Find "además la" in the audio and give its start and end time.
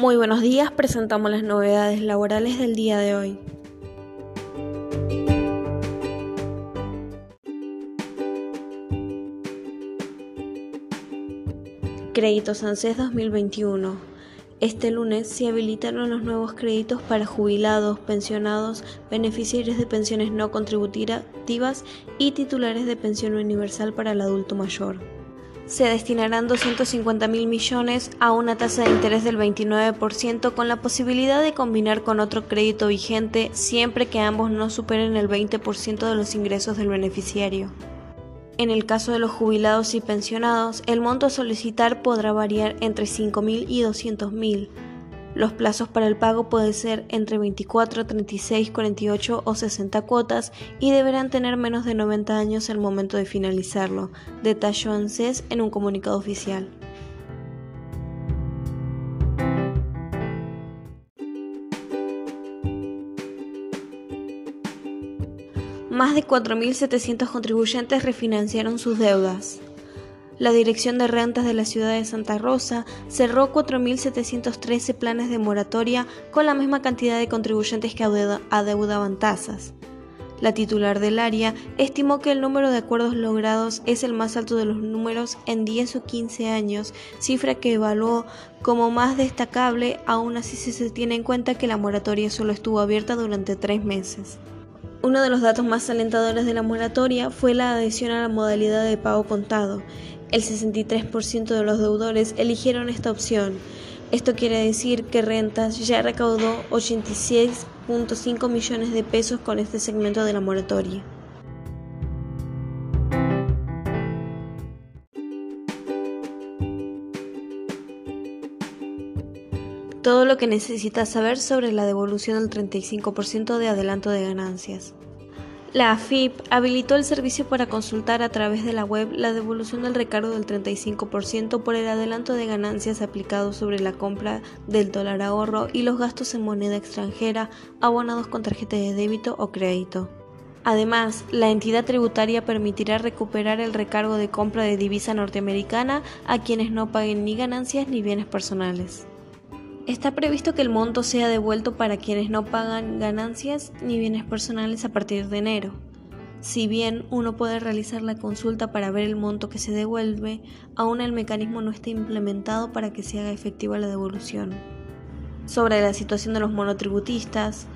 140.64-141.50